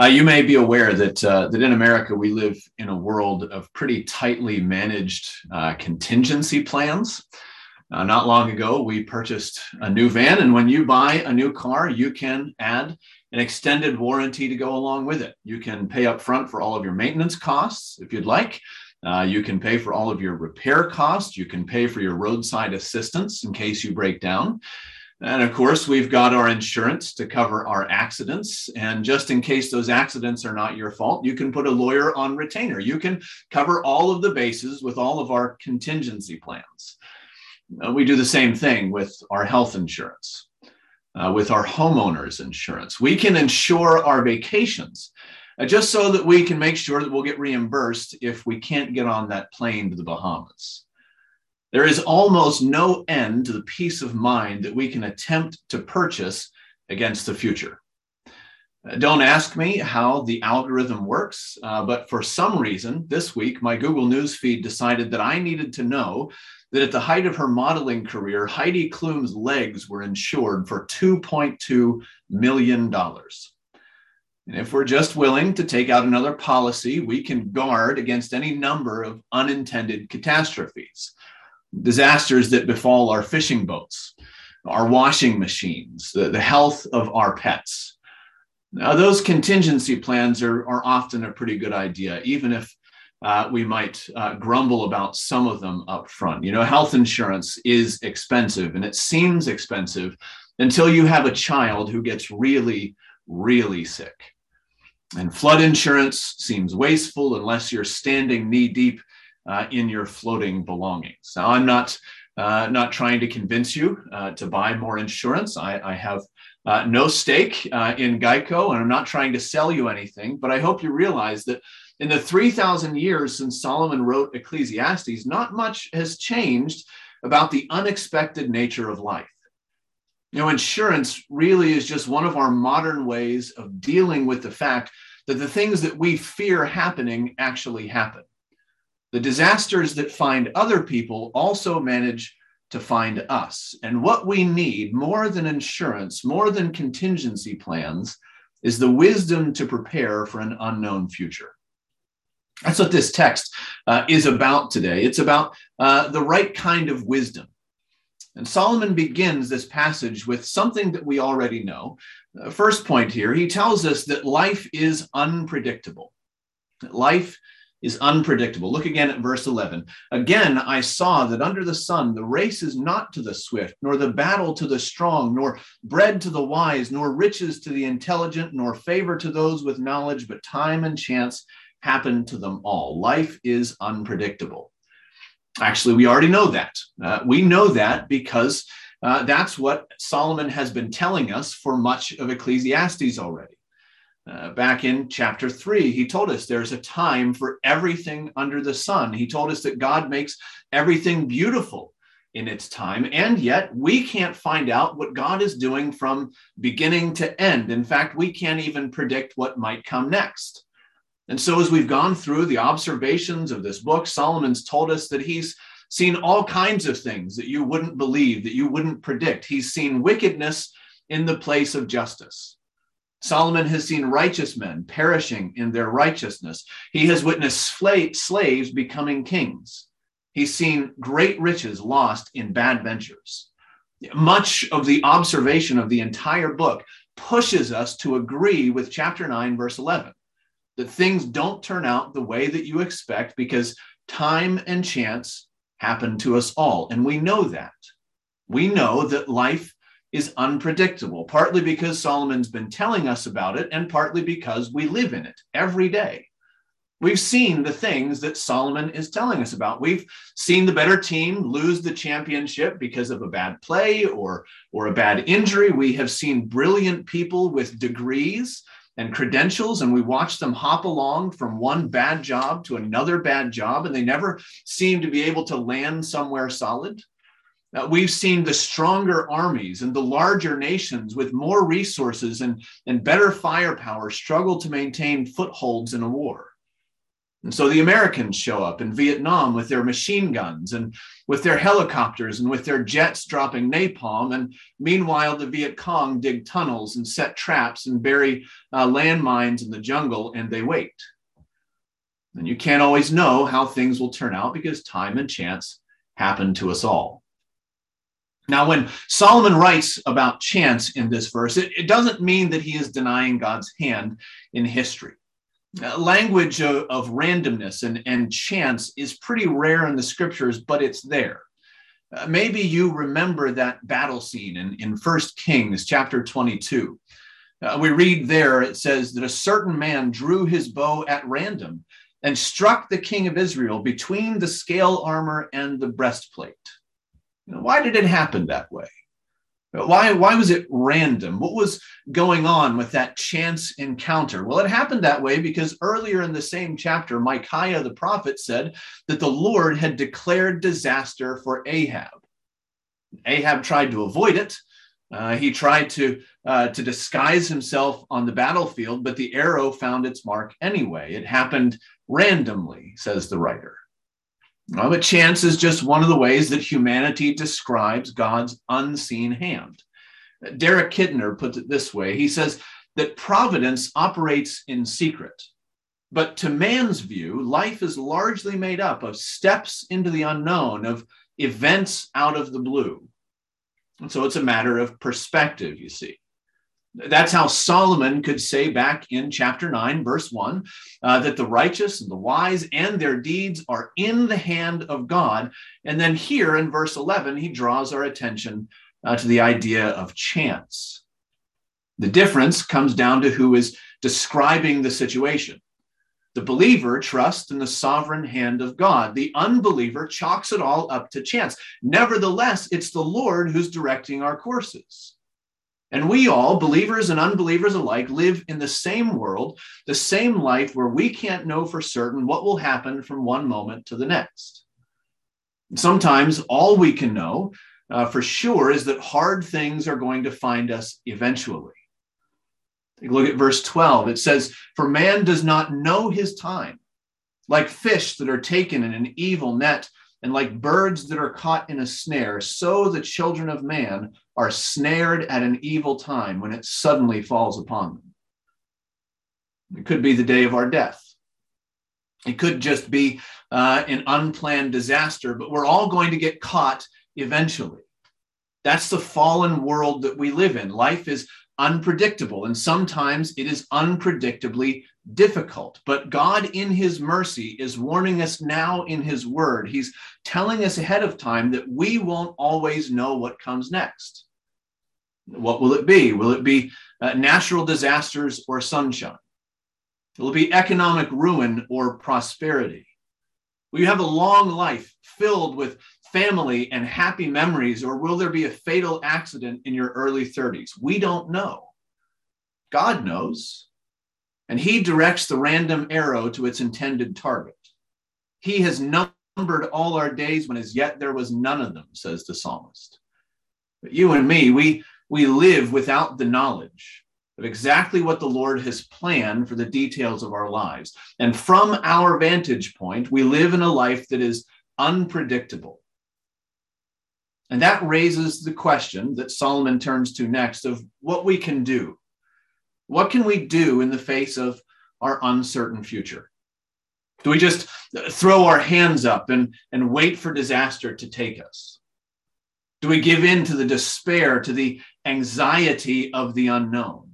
[0.00, 3.44] Uh, you may be aware that uh, that in America we live in a world
[3.44, 7.24] of pretty tightly managed uh, contingency plans.
[7.92, 11.52] Uh, not long ago, we purchased a new van, and when you buy a new
[11.52, 12.96] car, you can add
[13.30, 15.36] an extended warranty to go along with it.
[15.44, 18.60] You can pay up front for all of your maintenance costs if you'd like.
[19.06, 21.36] Uh, you can pay for all of your repair costs.
[21.36, 24.60] You can pay for your roadside assistance in case you break down.
[25.20, 28.68] And of course, we've got our insurance to cover our accidents.
[28.76, 32.14] And just in case those accidents are not your fault, you can put a lawyer
[32.16, 32.80] on retainer.
[32.80, 36.98] You can cover all of the bases with all of our contingency plans.
[37.84, 40.48] Uh, we do the same thing with our health insurance,
[41.14, 43.00] uh, with our homeowners insurance.
[43.00, 45.12] We can insure our vacations
[45.58, 48.92] uh, just so that we can make sure that we'll get reimbursed if we can't
[48.92, 50.84] get on that plane to the Bahamas.
[51.74, 55.80] There is almost no end to the peace of mind that we can attempt to
[55.80, 56.52] purchase
[56.88, 57.80] against the future.
[58.88, 63.60] Uh, don't ask me how the algorithm works, uh, but for some reason this week,
[63.60, 66.30] my Google News feed decided that I needed to know
[66.70, 72.00] that at the height of her modeling career, Heidi Klum's legs were insured for $2.2
[72.30, 72.94] million.
[72.94, 78.54] And if we're just willing to take out another policy, we can guard against any
[78.54, 81.14] number of unintended catastrophes
[81.82, 84.14] disasters that befall our fishing boats,
[84.64, 87.98] our washing machines, the, the health of our pets.
[88.72, 92.74] Now, those contingency plans are, are often a pretty good idea, even if
[93.24, 96.44] uh, we might uh, grumble about some of them up front.
[96.44, 100.16] You know, health insurance is expensive and it seems expensive
[100.58, 104.14] until you have a child who gets really, really sick.
[105.16, 109.00] And flood insurance seems wasteful unless you're standing knee deep
[109.46, 111.32] uh, in your floating belongings.
[111.36, 111.98] Now, I'm not
[112.36, 115.56] uh, not trying to convince you uh, to buy more insurance.
[115.56, 116.22] I, I have
[116.66, 120.38] uh, no stake uh, in Geico, and I'm not trying to sell you anything.
[120.38, 121.62] But I hope you realize that
[122.00, 126.84] in the 3,000 years since Solomon wrote Ecclesiastes, not much has changed
[127.24, 129.28] about the unexpected nature of life.
[130.32, 134.50] You know, insurance really is just one of our modern ways of dealing with the
[134.50, 134.90] fact
[135.28, 138.24] that the things that we fear happening actually happen.
[139.14, 142.36] The disasters that find other people also manage
[142.70, 143.76] to find us.
[143.84, 148.18] And what we need more than insurance, more than contingency plans,
[148.64, 151.52] is the wisdom to prepare for an unknown future.
[152.64, 153.54] That's what this text
[153.86, 155.04] uh, is about today.
[155.04, 157.46] It's about uh, the right kind of wisdom.
[158.34, 161.98] And Solomon begins this passage with something that we already know.
[162.42, 166.12] Uh, first point here, he tells us that life is unpredictable.
[166.80, 167.38] That Life
[167.84, 168.72] is unpredictable.
[168.72, 169.84] Look again at verse 11.
[170.10, 173.98] Again, I saw that under the sun, the race is not to the swift, nor
[173.98, 178.54] the battle to the strong, nor bread to the wise, nor riches to the intelligent,
[178.54, 181.44] nor favor to those with knowledge, but time and chance
[181.82, 182.98] happen to them all.
[183.00, 184.72] Life is unpredictable.
[185.60, 186.74] Actually, we already know that.
[187.02, 188.64] Uh, we know that because
[189.02, 193.54] uh, that's what Solomon has been telling us for much of Ecclesiastes already.
[194.30, 198.72] Uh, back in chapter three, he told us there's a time for everything under the
[198.72, 199.12] sun.
[199.12, 200.36] He told us that God makes
[200.72, 201.92] everything beautiful
[202.32, 207.12] in its time, and yet we can't find out what God is doing from beginning
[207.14, 207.70] to end.
[207.70, 210.64] In fact, we can't even predict what might come next.
[211.28, 215.22] And so, as we've gone through the observations of this book, Solomon's told us that
[215.22, 215.54] he's
[215.90, 219.44] seen all kinds of things that you wouldn't believe, that you wouldn't predict.
[219.44, 220.72] He's seen wickedness
[221.08, 222.53] in the place of justice.
[223.24, 226.66] Solomon has seen righteous men perishing in their righteousness.
[226.92, 227.74] He has witnessed
[228.12, 229.86] slaves becoming kings.
[230.32, 233.50] He's seen great riches lost in bad ventures.
[234.14, 236.84] Much of the observation of the entire book
[237.16, 240.12] pushes us to agree with chapter 9, verse 11,
[240.76, 243.74] that things don't turn out the way that you expect because
[244.06, 245.48] time and chance
[245.78, 246.88] happen to us all.
[246.90, 247.72] And we know that.
[248.48, 249.73] We know that life
[250.14, 255.12] is unpredictable, partly because Solomon's been telling us about it, and partly because we live
[255.12, 256.24] in it every day.
[257.00, 259.80] We've seen the things that Solomon is telling us about.
[259.80, 260.06] We've
[260.36, 264.94] seen the better team lose the championship because of a bad play or, or a
[264.94, 265.70] bad injury.
[265.70, 268.62] We have seen brilliant people with degrees
[268.96, 273.50] and credentials, and we watch them hop along from one bad job to another bad
[273.50, 277.02] job, and they never seem to be able to land somewhere solid.
[277.74, 283.02] Uh, we've seen the stronger armies and the larger nations with more resources and, and
[283.02, 286.46] better firepower struggle to maintain footholds in a war.
[287.42, 290.94] And so the Americans show up in Vietnam with their machine guns and
[291.26, 294.34] with their helicopters and with their jets dropping napalm.
[294.34, 299.70] And meanwhile, the Viet Cong dig tunnels and set traps and bury uh, landmines in
[299.70, 300.94] the jungle and they wait.
[302.34, 305.80] And you can't always know how things will turn out because time and chance
[306.16, 307.23] happen to us all.
[308.48, 312.76] Now, when Solomon writes about chance in this verse, it, it doesn't mean that he
[312.76, 314.20] is denying God's hand
[314.52, 315.14] in history.
[315.82, 320.82] Uh, language of, of, randomness and, and chance is pretty rare in the scriptures, but
[320.82, 321.40] it's there.
[322.14, 327.00] Uh, maybe you remember that battle scene in, in 1 Kings chapter 22.
[327.60, 331.84] Uh, we read there, it says that a certain man drew his bow at random
[332.22, 336.54] and struck the king of Israel between the scale armor and the breastplate.
[337.46, 338.86] You know, why did it happen that way?
[339.72, 341.40] Why, why was it random?
[341.40, 341.82] What was
[342.12, 344.44] going on with that chance encounter?
[344.44, 348.76] Well, it happened that way because earlier in the same chapter, Micaiah the prophet said
[349.08, 352.20] that the Lord had declared disaster for Ahab.
[353.26, 354.56] Ahab tried to avoid it.
[355.12, 360.06] Uh, he tried to, uh, to disguise himself on the battlefield, but the arrow found
[360.06, 361.14] its mark anyway.
[361.14, 363.76] It happened randomly, says the writer.
[364.70, 369.82] Well, but chance is just one of the ways that humanity describes God's unseen hand.
[370.56, 372.60] Derek Kidner puts it this way he says
[372.96, 375.42] that providence operates in secret.
[376.12, 381.04] But to man's view, life is largely made up of steps into the unknown, of
[381.38, 383.08] events out of the blue.
[384.00, 386.18] And so it's a matter of perspective, you see.
[386.94, 390.64] That's how Solomon could say back in chapter 9, verse 1,
[391.02, 395.08] uh, that the righteous and the wise and their deeds are in the hand of
[395.08, 395.50] God.
[395.84, 398.68] And then here in verse 11, he draws our attention
[399.04, 401.02] uh, to the idea of chance.
[401.98, 405.60] The difference comes down to who is describing the situation.
[406.34, 409.14] The believer trusts in the sovereign hand of God.
[409.14, 411.56] The unbeliever chalks it all up to chance.
[411.82, 415.14] Nevertheless, it's the Lord who's directing our courses.
[415.94, 420.74] And we all, believers and unbelievers alike, live in the same world, the same life
[420.74, 424.64] where we can't know for certain what will happen from one moment to the next.
[425.76, 427.52] Sometimes all we can know
[427.92, 431.72] uh, for sure is that hard things are going to find us eventually.
[432.98, 434.08] Take a look at verse 12.
[434.08, 436.80] It says, For man does not know his time,
[437.46, 439.88] like fish that are taken in an evil net
[440.24, 444.50] and like birds that are caught in a snare, so the children of man are
[444.50, 448.14] snared at an evil time when it suddenly falls upon them.
[449.76, 450.98] It could be the day of our death.
[452.26, 453.20] It could just be
[453.52, 457.82] uh, an unplanned disaster, but we're all going to get caught eventually.
[458.64, 460.70] That's the fallen world that we live in.
[460.70, 461.28] Life is
[461.58, 465.80] unpredictable, and sometimes it is unpredictably difficult.
[465.84, 469.68] But God, in His mercy, is warning us now in His word.
[469.68, 469.92] He's
[470.24, 474.24] telling us ahead of time that we won't always know what comes next.
[475.26, 476.12] What will it be?
[476.12, 476.70] Will it be
[477.00, 479.18] uh, natural disasters or sunshine?
[480.18, 482.86] Will it be economic ruin or prosperity?
[483.72, 485.78] Will you have a long life filled with
[486.12, 490.70] family and happy memories, or will there be a fatal accident in your early 30s?
[490.80, 491.64] We don't know.
[492.70, 493.66] God knows,
[494.48, 497.56] and He directs the random arrow to its intended target.
[498.40, 502.24] He has numbered all our days when as yet there was none of them, says
[502.24, 502.98] the psalmist.
[503.82, 507.04] But you and me, we, we live without the knowledge
[507.38, 510.96] of exactly what the Lord has planned for the details of our lives.
[511.18, 514.44] And from our vantage point, we live in a life that is
[514.78, 515.80] unpredictable.
[517.50, 521.98] And that raises the question that Solomon turns to next of what we can do.
[522.86, 524.60] What can we do in the face of
[525.00, 526.30] our uncertain future?
[527.22, 527.68] Do we just
[528.10, 531.78] throw our hands up and, and wait for disaster to take us?
[532.82, 537.12] Do we give in to the despair, to the anxiety of the unknown?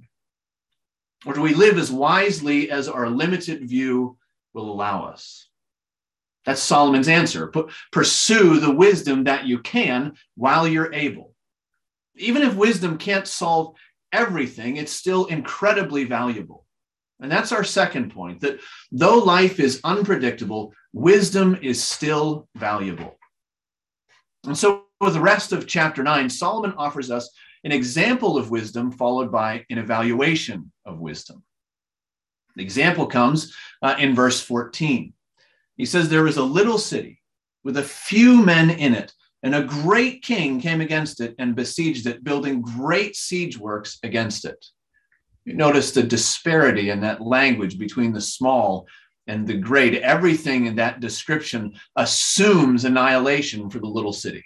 [1.25, 4.17] Or do we live as wisely as our limited view
[4.53, 5.47] will allow us?
[6.45, 7.53] That's Solomon's answer.
[7.91, 11.35] Pursue the wisdom that you can while you're able.
[12.15, 13.75] Even if wisdom can't solve
[14.11, 16.65] everything, it's still incredibly valuable.
[17.19, 18.59] And that's our second point that
[18.91, 23.17] though life is unpredictable, wisdom is still valuable.
[24.45, 27.31] And so, with the rest of chapter 9, Solomon offers us
[27.63, 31.43] an example of wisdom followed by an evaluation of wisdom.
[32.55, 35.13] The example comes uh, in verse 14.
[35.77, 37.21] He says, There was a little city
[37.63, 39.13] with a few men in it,
[39.43, 44.45] and a great king came against it and besieged it, building great siege works against
[44.45, 44.63] it.
[45.45, 48.87] You notice the disparity in that language between the small
[49.27, 54.45] and the great, everything in that description assumes annihilation for the little city.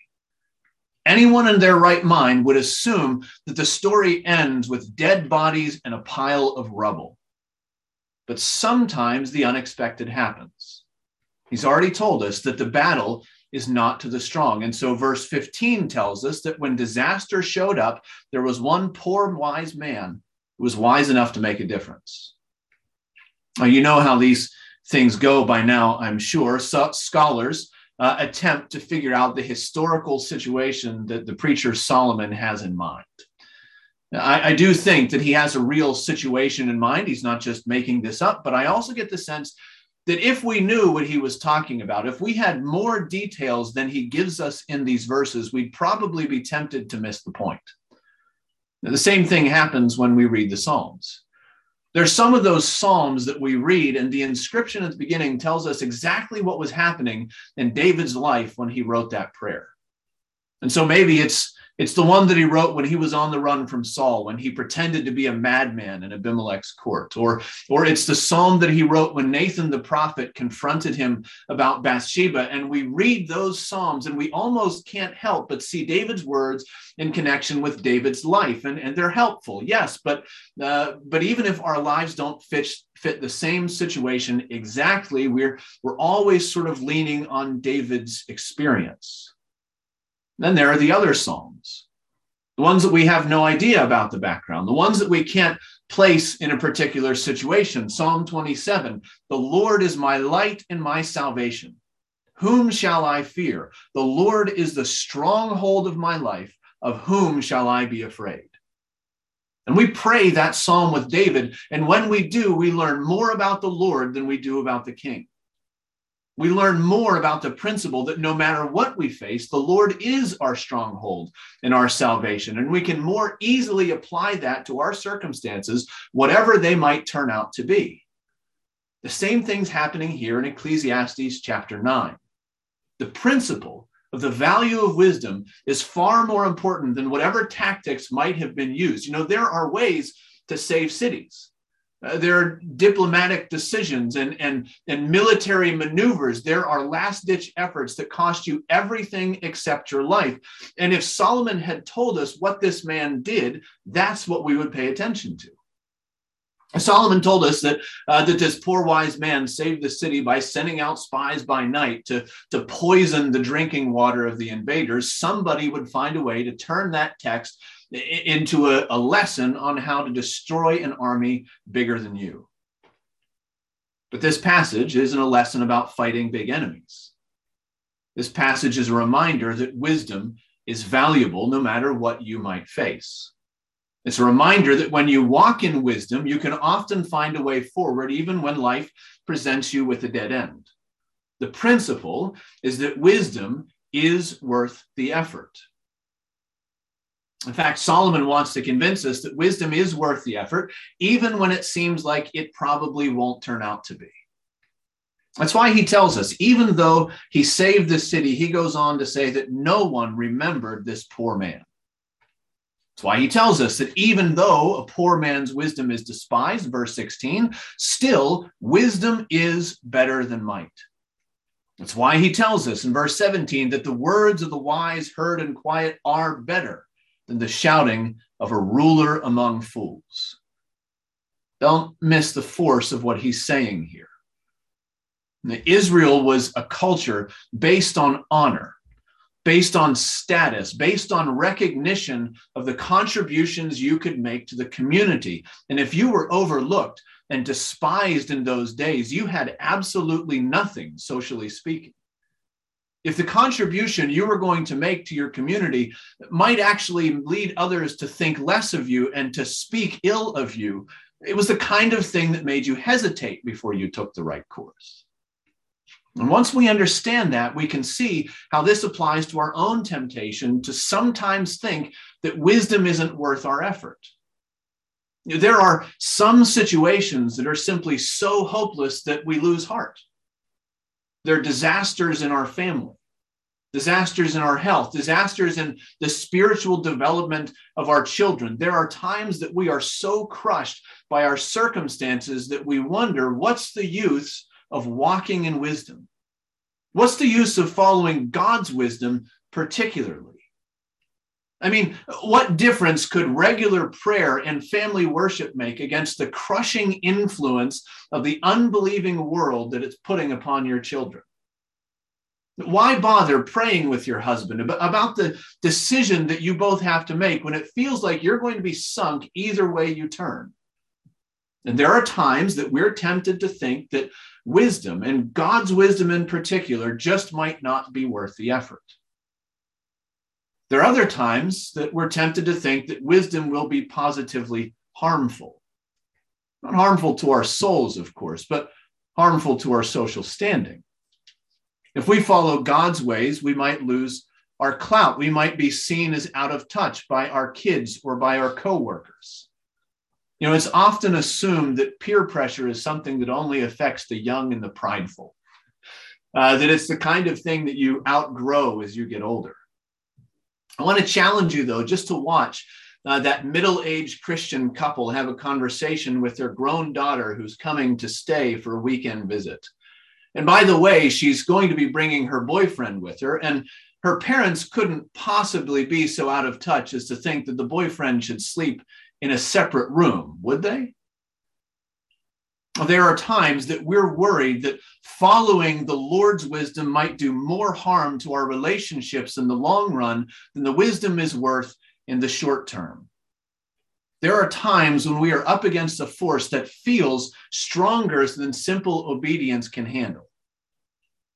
[1.06, 5.94] Anyone in their right mind would assume that the story ends with dead bodies and
[5.94, 7.18] a pile of rubble.
[8.28, 10.84] But sometimes the unexpected happens.
[11.50, 14.64] He's already told us that the battle is not to the strong.
[14.64, 19.36] And so, verse 15 tells us that when disaster showed up, there was one poor
[19.36, 20.22] wise man
[20.58, 22.36] who was wise enough to make a difference.
[23.60, 24.54] Now, you know how these
[24.90, 26.60] things go by now, I'm sure.
[26.60, 32.62] So, scholars uh, attempt to figure out the historical situation that the preacher Solomon has
[32.62, 33.06] in mind.
[34.14, 37.08] I, I, do think that he has a real situation in mind.
[37.08, 39.56] He's not just making this up, but I also get the sense
[40.08, 43.90] that if we knew what he was talking about, if we had more details than
[43.90, 47.60] he gives us in these verses, we'd probably be tempted to miss the point.
[48.84, 51.24] Now, the same thing happens when we read the Psalms.
[51.96, 55.66] There's some of those Psalms that we read, and the inscription at the beginning tells
[55.66, 59.70] us exactly what was happening in David's life when he wrote that prayer.
[60.62, 63.40] And so maybe it's it's the one that he wrote when he was on the
[63.40, 67.18] run from Saul, when he pretended to be a madman in Abimelech's court.
[67.18, 71.84] Or, or it's the psalm that he wrote when Nathan the prophet confronted him about
[71.84, 72.50] Bathsheba.
[72.52, 76.66] And we read those psalms and we almost can't help but see David's words
[76.98, 78.64] in connection with David's life.
[78.64, 80.24] And, and they're helpful, yes, but,
[80.62, 85.98] uh, but even if our lives don't fit, fit the same situation exactly, we're, we're
[85.98, 89.35] always sort of leaning on David's experience.
[90.38, 91.88] Then there are the other Psalms,
[92.58, 95.60] the ones that we have no idea about the background, the ones that we can't
[95.90, 97.90] place in a particular situation.
[97.90, 101.76] Psalm 27 The Lord is my light and my salvation.
[102.40, 103.72] Whom shall I fear?
[103.94, 106.56] The Lord is the stronghold of my life.
[106.82, 108.50] Of whom shall I be afraid?
[109.66, 111.56] And we pray that psalm with David.
[111.72, 114.94] And when we do, we learn more about the Lord than we do about the
[114.94, 115.28] king
[116.38, 120.38] we learn more about the principle that no matter what we face, the Lord is
[120.42, 121.32] our stronghold
[121.64, 122.58] and our salvation.
[122.58, 127.54] And we can more easily apply that to our circumstances, whatever they might turn out
[127.54, 128.04] to be.
[129.04, 132.18] The same thing's happening here in Ecclesiastes chapter 9.
[133.00, 138.38] The principle of the value of wisdom is far more important than whatever tactics might
[138.38, 139.06] have been used.
[139.06, 140.16] You know, there are ways
[140.48, 141.52] to save cities.
[142.06, 146.44] Uh, there are diplomatic decisions and, and, and military maneuvers.
[146.44, 150.38] There are last ditch efforts that cost you everything except your life.
[150.78, 154.88] And if Solomon had told us what this man did, that's what we would pay
[154.88, 155.52] attention to.
[156.78, 160.82] Solomon told us that, uh, that this poor wise man saved the city by sending
[160.82, 165.14] out spies by night to, to poison the drinking water of the invaders.
[165.14, 170.04] Somebody would find a way to turn that text into a, a lesson on how
[170.04, 172.48] to destroy an army bigger than you.
[174.12, 177.12] But this passage isn't a lesson about fighting big enemies.
[178.16, 183.32] This passage is a reminder that wisdom is valuable no matter what you might face.
[184.06, 187.62] It's a reminder that when you walk in wisdom, you can often find a way
[187.62, 188.92] forward, even when life
[189.26, 190.68] presents you with a dead end.
[191.40, 195.58] The principle is that wisdom is worth the effort.
[197.48, 201.52] In fact, Solomon wants to convince us that wisdom is worth the effort, even when
[201.52, 204.10] it seems like it probably won't turn out to be.
[205.38, 209.06] That's why he tells us, even though he saved the city, he goes on to
[209.06, 211.62] say that no one remembered this poor man.
[212.96, 216.96] That's why he tells us that even though a poor man's wisdom is despised, verse
[216.96, 220.72] 16, still wisdom is better than might.
[221.78, 225.42] That's why he tells us in verse 17 that the words of the wise heard
[225.42, 226.85] in quiet are better
[227.28, 230.40] than the shouting of a ruler among fools.
[231.60, 234.10] Don't miss the force of what he's saying here.
[235.66, 238.76] Israel was a culture based on honor,
[239.46, 245.46] based on status, based on recognition of the contributions you could make to the community.
[245.70, 251.50] And if you were overlooked and despised in those days, you had absolutely nothing, socially
[251.50, 251.94] speaking
[253.06, 255.94] if the contribution you were going to make to your community
[256.32, 260.88] might actually lead others to think less of you and to speak ill of you,
[261.26, 264.48] it was the kind of thing that made you hesitate before you took the right
[264.50, 265.06] course.
[266.18, 270.64] And once we understand that, we can see how this applies to our own temptation
[270.64, 271.94] to sometimes think
[272.24, 274.00] that wisdom isn't worth our effort.
[275.26, 280.00] There are some situations that are simply so hopeless that we lose heart.
[281.26, 282.95] There are disasters in our family,
[283.76, 288.56] disasters in our health, disasters in the spiritual development of our children.
[288.58, 293.74] There are times that we are so crushed by our circumstances that we wonder what's
[293.74, 296.08] the use of walking in wisdom?
[296.94, 300.40] What's the use of following God's wisdom particularly?
[301.60, 307.86] I mean, what difference could regular prayer and family worship make against the crushing influence
[308.14, 311.24] of the unbelieving world that it's putting upon your children?
[312.58, 317.44] Why bother praying with your husband about the decision that you both have to make
[317.44, 320.54] when it feels like you're going to be sunk either way you turn?
[321.66, 324.10] And there are times that we're tempted to think that
[324.46, 328.84] wisdom, and God's wisdom in particular, just might not be worth the effort.
[330.70, 335.62] There are other times that we're tempted to think that wisdom will be positively harmful.
[336.64, 338.72] Not harmful to our souls, of course, but
[339.18, 340.84] harmful to our social standing.
[341.96, 344.26] If we follow God's ways, we might lose
[344.60, 345.18] our clout.
[345.18, 349.50] We might be seen as out of touch by our kids or by our coworkers.
[350.40, 354.52] You know, it's often assumed that peer pressure is something that only affects the young
[354.52, 355.34] and the prideful,
[356.36, 359.56] uh, that it's the kind of thing that you outgrow as you get older.
[360.78, 362.68] I want to challenge you, though, just to watch
[363.06, 367.96] uh, that middle aged Christian couple have a conversation with their grown daughter who's coming
[367.98, 369.66] to stay for a weekend visit.
[370.36, 373.38] And by the way, she's going to be bringing her boyfriend with her.
[373.38, 373.68] And
[374.04, 378.24] her parents couldn't possibly be so out of touch as to think that the boyfriend
[378.24, 378.84] should sleep
[379.22, 380.94] in a separate room, would they?
[382.86, 388.20] There are times that we're worried that following the Lord's wisdom might do more harm
[388.20, 391.74] to our relationships in the long run than the wisdom is worth
[392.08, 393.08] in the short term.
[394.22, 399.12] There are times when we are up against a force that feels stronger than simple
[399.12, 400.30] obedience can handle.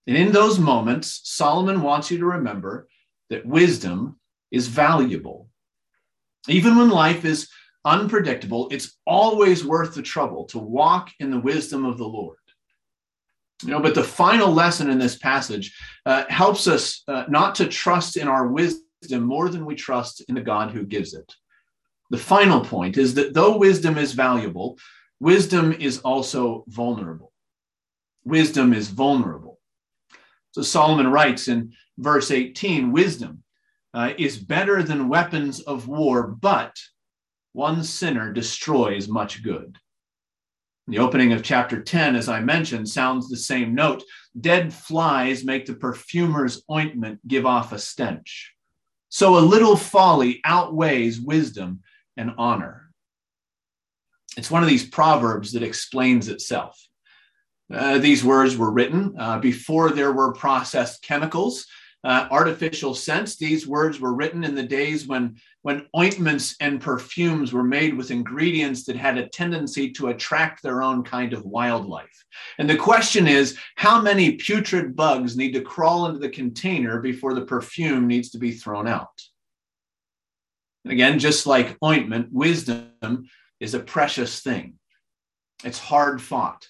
[0.08, 2.88] And in those moments, Solomon wants you to remember
[3.30, 4.20] that wisdom
[4.52, 5.50] is valuable.
[6.48, 7.50] Even when life is
[7.86, 12.38] unpredictable, it's always worth the trouble to walk in the wisdom of the Lord.
[13.64, 17.68] You know, but the final lesson in this passage uh, helps us uh, not to
[17.68, 21.36] trust in our wisdom more than we trust in the God who gives it.
[22.10, 24.78] The final point is that though wisdom is valuable,
[25.20, 27.32] wisdom is also vulnerable.
[28.24, 29.60] Wisdom is vulnerable.
[30.52, 33.44] So Solomon writes in verse 18 wisdom
[33.94, 36.76] uh, is better than weapons of war, but
[37.54, 39.78] one sinner destroys much good.
[40.88, 44.04] The opening of chapter 10, as I mentioned, sounds the same note.
[44.40, 48.56] Dead flies make the perfumer's ointment give off a stench.
[49.10, 51.82] So a little folly outweighs wisdom
[52.20, 52.92] and honor.
[54.38, 56.78] It's one of these proverbs that explains itself.
[57.74, 61.66] Uh, these words were written uh, before there were processed chemicals,
[62.04, 63.38] uh, artificial scents.
[63.38, 68.12] These words were written in the days when, when ointments and perfumes were made with
[68.12, 72.26] ingredients that had a tendency to attract their own kind of wildlife.
[72.58, 77.34] And the question is how many putrid bugs need to crawl into the container before
[77.34, 79.22] the perfume needs to be thrown out?
[80.86, 83.28] Again, just like ointment, wisdom
[83.60, 84.76] is a precious thing.
[85.64, 86.68] It's hard fought,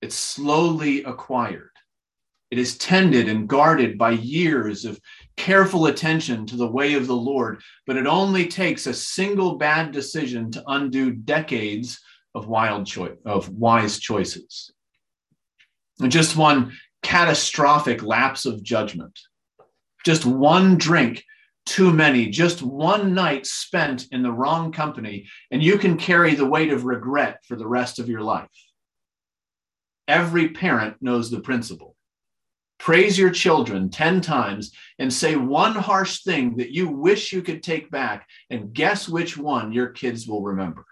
[0.00, 1.70] it's slowly acquired.
[2.50, 5.00] It is tended and guarded by years of
[5.36, 9.90] careful attention to the way of the Lord, but it only takes a single bad
[9.90, 11.98] decision to undo decades
[12.32, 12.88] of wild
[13.24, 14.70] of wise choices.
[16.00, 19.18] And just one catastrophic lapse of judgment,
[20.04, 21.24] just one drink
[21.66, 26.46] too many, just one night spent in the wrong company, and you can carry the
[26.46, 28.48] weight of regret for the rest of your life.
[30.06, 31.96] Every parent knows the principle.
[32.78, 37.62] Praise your children 10 times and say one harsh thing that you wish you could
[37.62, 40.84] take back, and guess which one your kids will remember.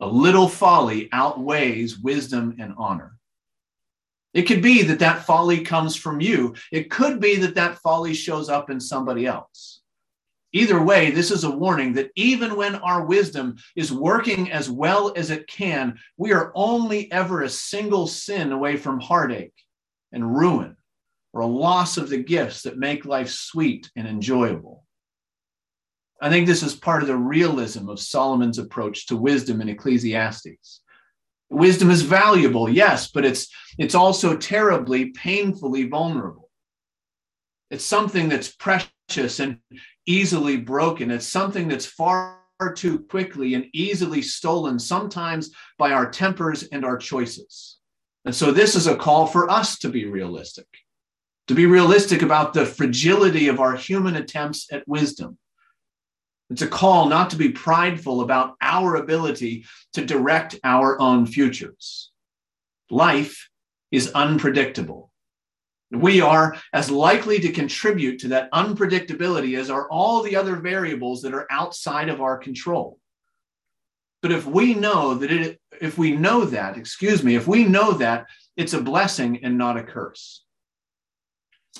[0.00, 3.16] A little folly outweighs wisdom and honor.
[4.34, 6.54] It could be that that folly comes from you.
[6.70, 9.80] It could be that that folly shows up in somebody else.
[10.54, 15.12] Either way, this is a warning that even when our wisdom is working as well
[15.16, 19.54] as it can, we are only ever a single sin away from heartache
[20.12, 20.76] and ruin
[21.32, 24.84] or a loss of the gifts that make life sweet and enjoyable.
[26.20, 30.81] I think this is part of the realism of Solomon's approach to wisdom in Ecclesiastes.
[31.52, 36.50] Wisdom is valuable, yes, but it's, it's also terribly, painfully vulnerable.
[37.70, 39.58] It's something that's precious and
[40.06, 41.10] easily broken.
[41.10, 42.38] It's something that's far
[42.74, 47.78] too quickly and easily stolen, sometimes by our tempers and our choices.
[48.24, 50.66] And so, this is a call for us to be realistic,
[51.48, 55.38] to be realistic about the fragility of our human attempts at wisdom,
[56.52, 62.10] it's a call not to be prideful about our ability to direct our own futures.
[62.90, 63.48] Life
[63.90, 65.10] is unpredictable.
[65.90, 71.22] We are as likely to contribute to that unpredictability as are all the other variables
[71.22, 72.98] that are outside of our control.
[74.20, 77.92] But if we know that it, if we know that, excuse me, if we know
[77.92, 78.26] that,
[78.58, 80.44] it's a blessing and not a curse.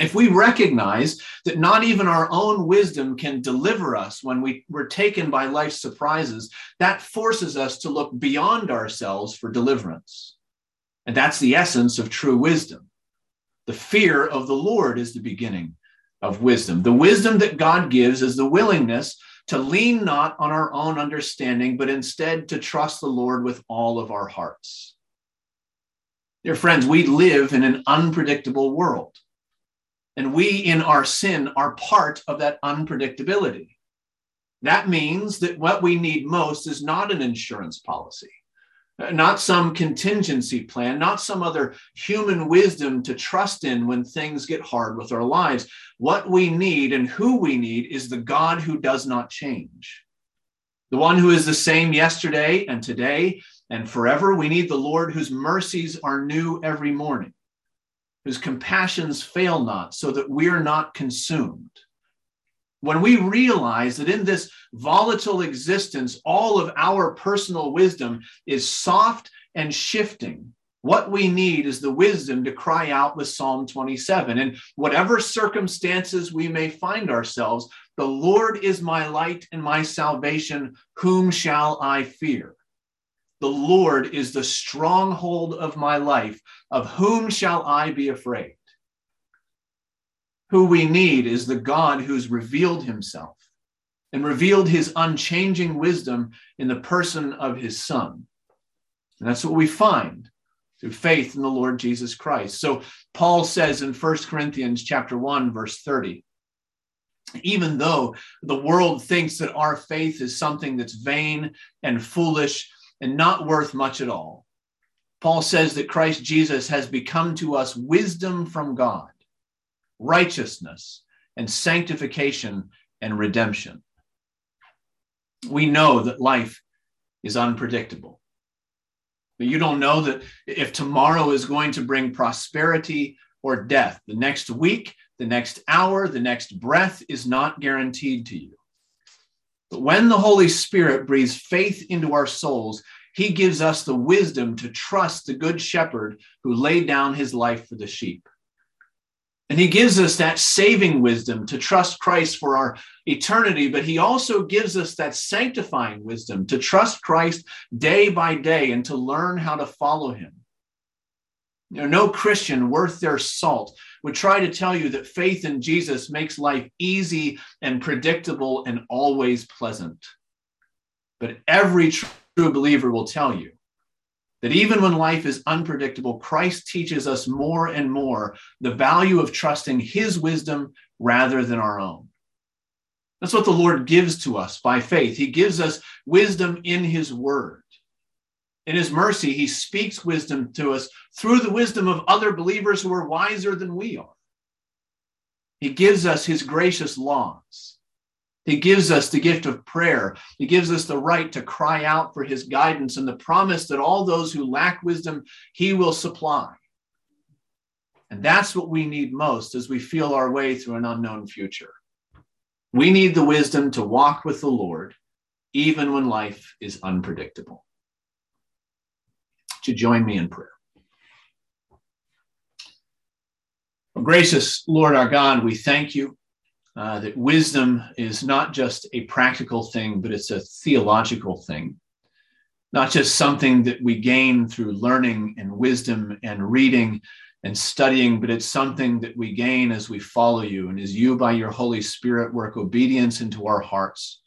[0.00, 4.86] If we recognize that not even our own wisdom can deliver us when we, we're
[4.86, 10.36] taken by life's surprises, that forces us to look beyond ourselves for deliverance.
[11.04, 12.88] And that's the essence of true wisdom.
[13.66, 15.76] The fear of the Lord is the beginning
[16.22, 16.82] of wisdom.
[16.82, 21.76] The wisdom that God gives is the willingness to lean not on our own understanding,
[21.76, 24.94] but instead to trust the Lord with all of our hearts.
[26.44, 29.16] Dear friends, we live in an unpredictable world,
[30.16, 33.76] and we in our sin are part of that unpredictability.
[34.62, 38.30] That means that what we need most is not an insurance policy
[39.10, 44.60] not some contingency plan, not some other human wisdom to trust in when things get
[44.60, 45.68] hard with our lives.
[45.98, 50.04] What we need and who we need is the God who does not change,
[50.90, 54.34] the one who is the same yesterday and today and forever.
[54.34, 57.32] We need the Lord whose mercies are new every morning,
[58.24, 61.70] whose compassions fail not, so that we're not consumed
[62.82, 69.30] when we realize that in this volatile existence, all of our personal wisdom is soft
[69.54, 74.38] and shifting, what we need is the wisdom to cry out with Psalm 27.
[74.38, 80.74] And whatever circumstances we may find ourselves, the Lord is my light and my salvation.
[80.96, 82.56] Whom shall I fear?
[83.42, 86.40] The Lord is the stronghold of my life.
[86.70, 88.54] Of whom shall I be afraid?
[90.50, 93.36] Who we need is the God who's revealed himself
[94.12, 98.28] and revealed his unchanging wisdom in the person of his Son.
[99.18, 100.30] And that's what we find
[100.80, 102.60] through faith in the Lord Jesus Christ.
[102.60, 106.24] So Paul says in 1 Corinthians chapter 1 verse 30,
[107.42, 111.50] even though the world thinks that our faith is something that's vain
[111.82, 112.70] and foolish
[113.02, 114.46] and not worth much at all,
[115.20, 119.10] Paul says that Christ Jesus has become to us wisdom from God
[120.02, 121.02] righteousness,
[121.36, 123.82] and sanctification and redemption.
[125.48, 126.60] We know that life
[127.22, 128.20] is unpredictable.
[129.38, 134.14] But you don't know that if tomorrow is going to bring prosperity or death, the
[134.14, 138.56] next week, the next hour, the next breath is not guaranteed to you.
[139.72, 142.82] When the Holy Spirit breathes faith into our souls,
[143.14, 147.68] he gives us the wisdom to trust the Good Shepherd who laid down his life
[147.68, 148.28] for the sheep.
[149.50, 153.98] And he gives us that saving wisdom to trust Christ for our eternity, but he
[153.98, 159.36] also gives us that sanctifying wisdom to trust Christ day by day and to learn
[159.36, 160.41] how to follow him.
[161.72, 165.62] You know, no Christian worth their salt would try to tell you that faith in
[165.62, 170.04] Jesus makes life easy and predictable and always pleasant.
[171.18, 173.52] But every true believer will tell you
[174.42, 179.32] that even when life is unpredictable, Christ teaches us more and more the value of
[179.32, 182.08] trusting his wisdom rather than our own.
[183.22, 185.16] That's what the Lord gives to us by faith.
[185.16, 187.61] He gives us wisdom in his word.
[188.66, 192.92] In his mercy, he speaks wisdom to us through the wisdom of other believers who
[192.92, 194.14] are wiser than we are.
[195.60, 197.78] He gives us his gracious laws.
[198.44, 200.16] He gives us the gift of prayer.
[200.38, 203.78] He gives us the right to cry out for his guidance and the promise that
[203.78, 205.22] all those who lack wisdom,
[205.52, 206.52] he will supply.
[208.10, 211.72] And that's what we need most as we feel our way through an unknown future.
[212.72, 214.94] We need the wisdom to walk with the Lord,
[215.52, 217.64] even when life is unpredictable.
[219.64, 220.50] To join me in prayer.
[223.94, 226.16] Well, gracious Lord our God, we thank you
[226.74, 231.78] uh, that wisdom is not just a practical thing, but it's a theological thing.
[232.72, 237.00] Not just something that we gain through learning and wisdom and reading
[237.44, 241.16] and studying, but it's something that we gain as we follow you and as you,
[241.16, 244.22] by your Holy Spirit, work obedience into our hearts,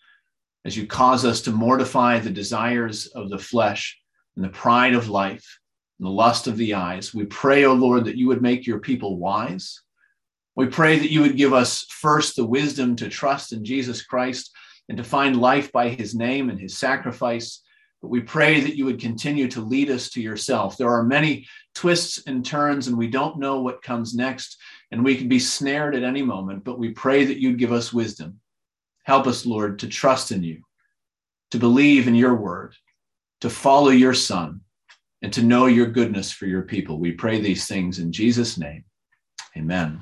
[0.63, 3.99] as you cause us to mortify the desires of the flesh
[4.35, 5.59] and the pride of life
[5.99, 7.13] and the lust of the eyes.
[7.13, 9.81] We pray, O oh Lord, that you would make your people wise
[10.55, 14.51] we pray that you would give us first the wisdom to trust in Jesus Christ
[14.87, 17.61] and to find life by his name and his sacrifice.
[18.01, 20.77] But we pray that you would continue to lead us to yourself.
[20.77, 24.57] There are many twists and turns, and we don't know what comes next,
[24.91, 26.63] and we can be snared at any moment.
[26.63, 28.39] But we pray that you'd give us wisdom.
[29.03, 30.61] Help us, Lord, to trust in you,
[31.51, 32.75] to believe in your word,
[33.41, 34.61] to follow your Son,
[35.21, 36.99] and to know your goodness for your people.
[36.99, 38.83] We pray these things in Jesus' name.
[39.57, 39.99] Amen.